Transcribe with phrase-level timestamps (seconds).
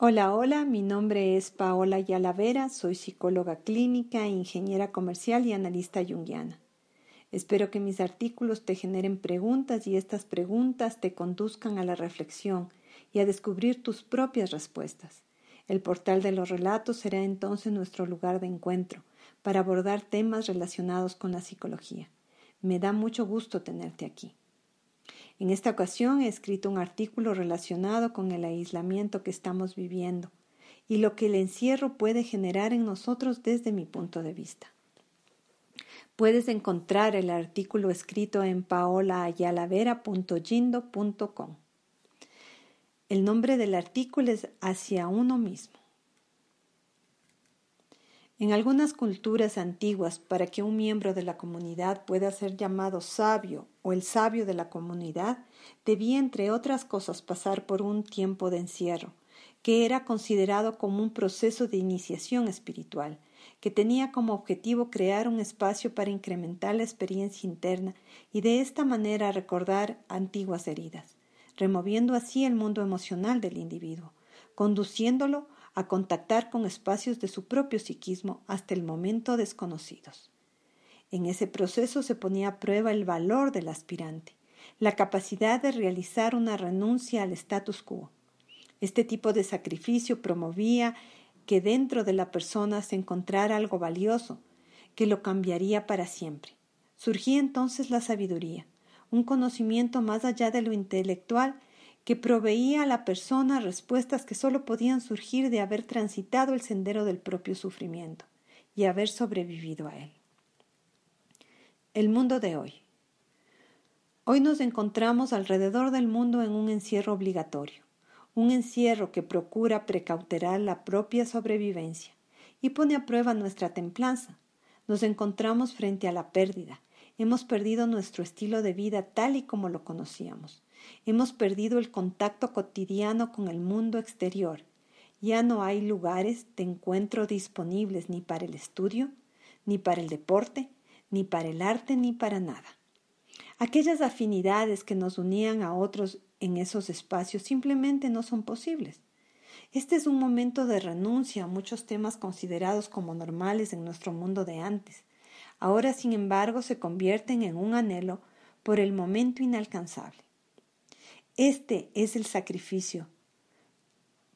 [0.00, 6.60] Hola, hola, mi nombre es Paola Yalavera, soy psicóloga clínica, ingeniera comercial y analista junguiana.
[7.32, 12.68] Espero que mis artículos te generen preguntas y estas preguntas te conduzcan a la reflexión
[13.12, 15.22] y a descubrir tus propias respuestas.
[15.66, 19.02] El portal de los relatos será entonces nuestro lugar de encuentro
[19.42, 22.08] para abordar temas relacionados con la psicología.
[22.62, 24.32] Me da mucho gusto tenerte aquí.
[25.38, 30.32] En esta ocasión he escrito un artículo relacionado con el aislamiento que estamos viviendo
[30.88, 34.72] y lo que el encierro puede generar en nosotros desde mi punto de vista.
[36.16, 41.54] Puedes encontrar el artículo escrito en paolaayalavera.gindo.com.
[43.08, 45.77] El nombre del artículo es Hacia uno mismo.
[48.40, 53.66] En algunas culturas antiguas, para que un miembro de la comunidad pueda ser llamado sabio
[53.82, 55.44] o el sabio de la comunidad,
[55.84, 59.12] debía, entre otras cosas, pasar por un tiempo de encierro,
[59.62, 63.18] que era considerado como un proceso de iniciación espiritual,
[63.58, 67.96] que tenía como objetivo crear un espacio para incrementar la experiencia interna
[68.32, 71.16] y de esta manera recordar antiguas heridas,
[71.56, 74.12] removiendo así el mundo emocional del individuo,
[74.54, 75.48] conduciéndolo
[75.78, 80.32] a contactar con espacios de su propio psiquismo hasta el momento desconocidos.
[81.12, 84.34] En ese proceso se ponía a prueba el valor del aspirante,
[84.80, 88.10] la capacidad de realizar una renuncia al status quo.
[88.80, 90.96] Este tipo de sacrificio promovía
[91.46, 94.40] que dentro de la persona se encontrara algo valioso,
[94.96, 96.56] que lo cambiaría para siempre.
[96.96, 98.66] Surgía entonces la sabiduría,
[99.12, 101.60] un conocimiento más allá de lo intelectual
[102.08, 107.04] que proveía a la persona respuestas que sólo podían surgir de haber transitado el sendero
[107.04, 108.24] del propio sufrimiento
[108.74, 110.10] y haber sobrevivido a él.
[111.92, 112.72] El mundo de hoy.
[114.24, 117.82] Hoy nos encontramos alrededor del mundo en un encierro obligatorio,
[118.34, 122.14] un encierro que procura precauterar la propia sobrevivencia
[122.62, 124.38] y pone a prueba nuestra templanza.
[124.86, 126.80] Nos encontramos frente a la pérdida.
[127.18, 130.62] Hemos perdido nuestro estilo de vida tal y como lo conocíamos.
[131.06, 134.64] Hemos perdido el contacto cotidiano con el mundo exterior.
[135.20, 139.10] Ya no hay lugares de encuentro disponibles ni para el estudio,
[139.64, 140.68] ni para el deporte,
[141.10, 142.78] ni para el arte, ni para nada.
[143.58, 149.00] Aquellas afinidades que nos unían a otros en esos espacios simplemente no son posibles.
[149.72, 154.44] Este es un momento de renuncia a muchos temas considerados como normales en nuestro mundo
[154.44, 155.04] de antes.
[155.58, 158.20] Ahora, sin embargo, se convierten en un anhelo
[158.62, 160.27] por el momento inalcanzable.
[161.38, 163.06] Este es el sacrificio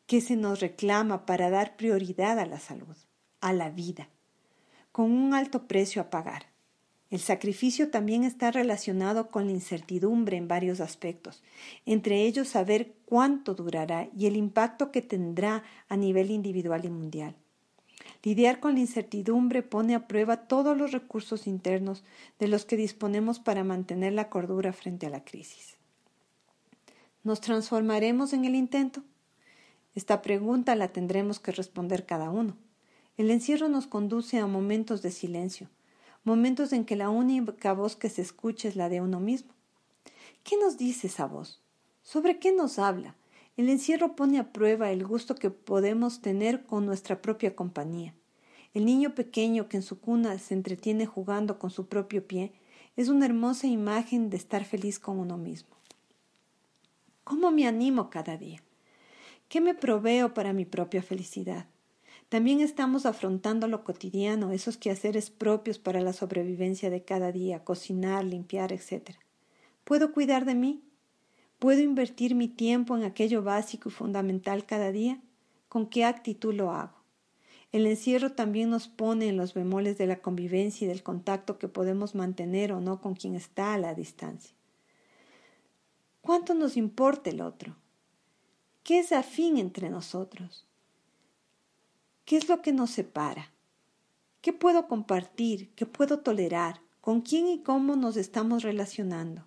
[0.07, 2.97] que se nos reclama para dar prioridad a la salud,
[3.41, 4.09] a la vida,
[4.93, 6.47] con un alto precio a pagar.
[7.11, 11.43] El sacrificio también está relacionado con la incertidumbre en varios aspectos,
[11.87, 17.35] entre ellos saber cuánto durará y el impacto que tendrá a nivel individual y mundial.
[18.23, 22.05] Lidiar con la incertidumbre pone a prueba todos los recursos internos
[22.39, 25.82] de los que disponemos para mantener la cordura frente a la crisis.
[27.25, 29.05] ¿Nos transformaremos en el intento?
[29.95, 32.57] Esta pregunta la tendremos que responder cada uno.
[33.17, 35.69] El encierro nos conduce a momentos de silencio,
[36.25, 39.53] momentos en que la única voz que se escucha es la de uno mismo.
[40.43, 41.61] ¿Qué nos dice esa voz?
[42.03, 43.15] ¿Sobre qué nos habla?
[43.57, 48.17] El encierro pone a prueba el gusto que podemos tener con nuestra propia compañía.
[48.75, 52.53] El niño pequeño que en su cuna se entretiene jugando con su propio pie
[52.97, 55.77] es una hermosa imagen de estar feliz con uno mismo.
[57.25, 58.63] ¿Cómo me animo cada día?
[59.49, 61.67] ¿Qué me proveo para mi propia felicidad?
[62.29, 68.25] También estamos afrontando lo cotidiano, esos quehaceres propios para la sobrevivencia de cada día, cocinar,
[68.25, 69.11] limpiar, etc.
[69.85, 70.83] ¿Puedo cuidar de mí?
[71.61, 75.21] ¿Puedo invertir mi tiempo en aquello básico y fundamental cada día?
[75.69, 76.97] ¿Con qué actitud lo hago?
[77.71, 81.69] El encierro también nos pone en los bemoles de la convivencia y del contacto que
[81.69, 84.57] podemos mantener o no con quien está a la distancia.
[86.23, 87.75] ¿Cuánto nos importa el otro?
[88.85, 90.69] ¿Qué es afín entre nosotros?
[92.25, 93.51] ¿Qué es lo que nos separa?
[94.41, 95.71] ¿Qué puedo compartir?
[95.75, 96.81] ¿Qué puedo tolerar?
[97.01, 99.45] ¿Con quién y cómo nos estamos relacionando?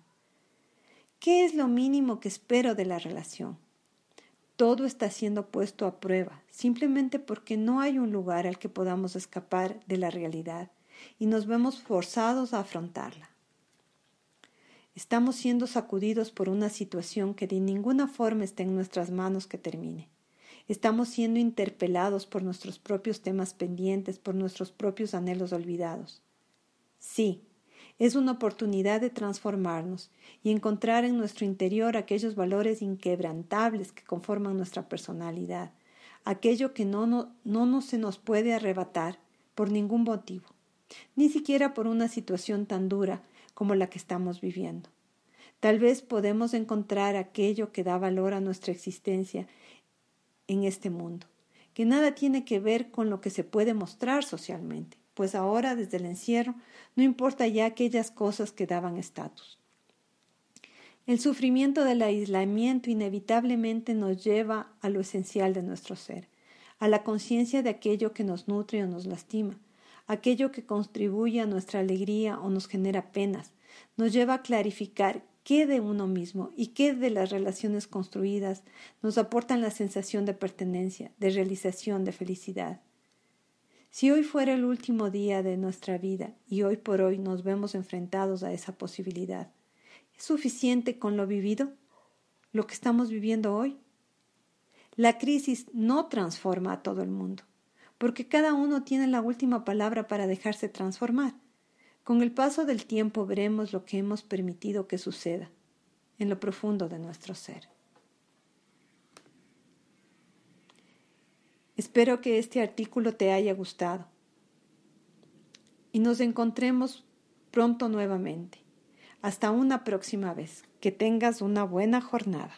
[1.18, 3.56] ¿Qué es lo mínimo que espero de la relación?
[4.56, 9.16] Todo está siendo puesto a prueba, simplemente porque no hay un lugar al que podamos
[9.16, 10.70] escapar de la realidad
[11.18, 13.30] y nos vemos forzados a afrontarla.
[14.96, 19.58] Estamos siendo sacudidos por una situación que de ninguna forma está en nuestras manos que
[19.58, 20.08] termine.
[20.68, 26.22] Estamos siendo interpelados por nuestros propios temas pendientes, por nuestros propios anhelos olvidados.
[26.98, 27.42] Sí,
[27.98, 30.10] es una oportunidad de transformarnos
[30.42, 35.72] y encontrar en nuestro interior aquellos valores inquebrantables que conforman nuestra personalidad,
[36.24, 39.18] aquello que no, no, no se nos puede arrebatar
[39.54, 40.46] por ningún motivo,
[41.16, 43.22] ni siquiera por una situación tan dura
[43.56, 44.90] como la que estamos viviendo.
[45.60, 49.48] Tal vez podemos encontrar aquello que da valor a nuestra existencia
[50.46, 51.26] en este mundo,
[51.72, 55.96] que nada tiene que ver con lo que se puede mostrar socialmente, pues ahora desde
[55.96, 56.54] el encierro
[56.96, 59.58] no importa ya aquellas cosas que daban estatus.
[61.06, 66.28] El sufrimiento del aislamiento inevitablemente nos lleva a lo esencial de nuestro ser,
[66.78, 69.58] a la conciencia de aquello que nos nutre o nos lastima,
[70.06, 73.52] aquello que contribuye a nuestra alegría o nos genera penas,
[73.96, 78.64] nos lleva a clarificar qué de uno mismo y qué de las relaciones construidas
[79.02, 82.80] nos aportan la sensación de pertenencia, de realización, de felicidad.
[83.90, 87.74] Si hoy fuera el último día de nuestra vida y hoy por hoy nos vemos
[87.74, 89.52] enfrentados a esa posibilidad,
[90.16, 91.72] ¿es suficiente con lo vivido?
[92.52, 93.78] ¿Lo que estamos viviendo hoy?
[94.96, 97.44] La crisis no transforma a todo el mundo,
[97.98, 101.34] porque cada uno tiene la última palabra para dejarse transformar.
[102.04, 105.50] Con el paso del tiempo veremos lo que hemos permitido que suceda
[106.18, 107.68] en lo profundo de nuestro ser.
[111.76, 114.06] Espero que este artículo te haya gustado
[115.92, 117.04] y nos encontremos
[117.50, 118.58] pronto nuevamente.
[119.22, 120.64] Hasta una próxima vez.
[120.80, 122.54] Que tengas una buena jornada.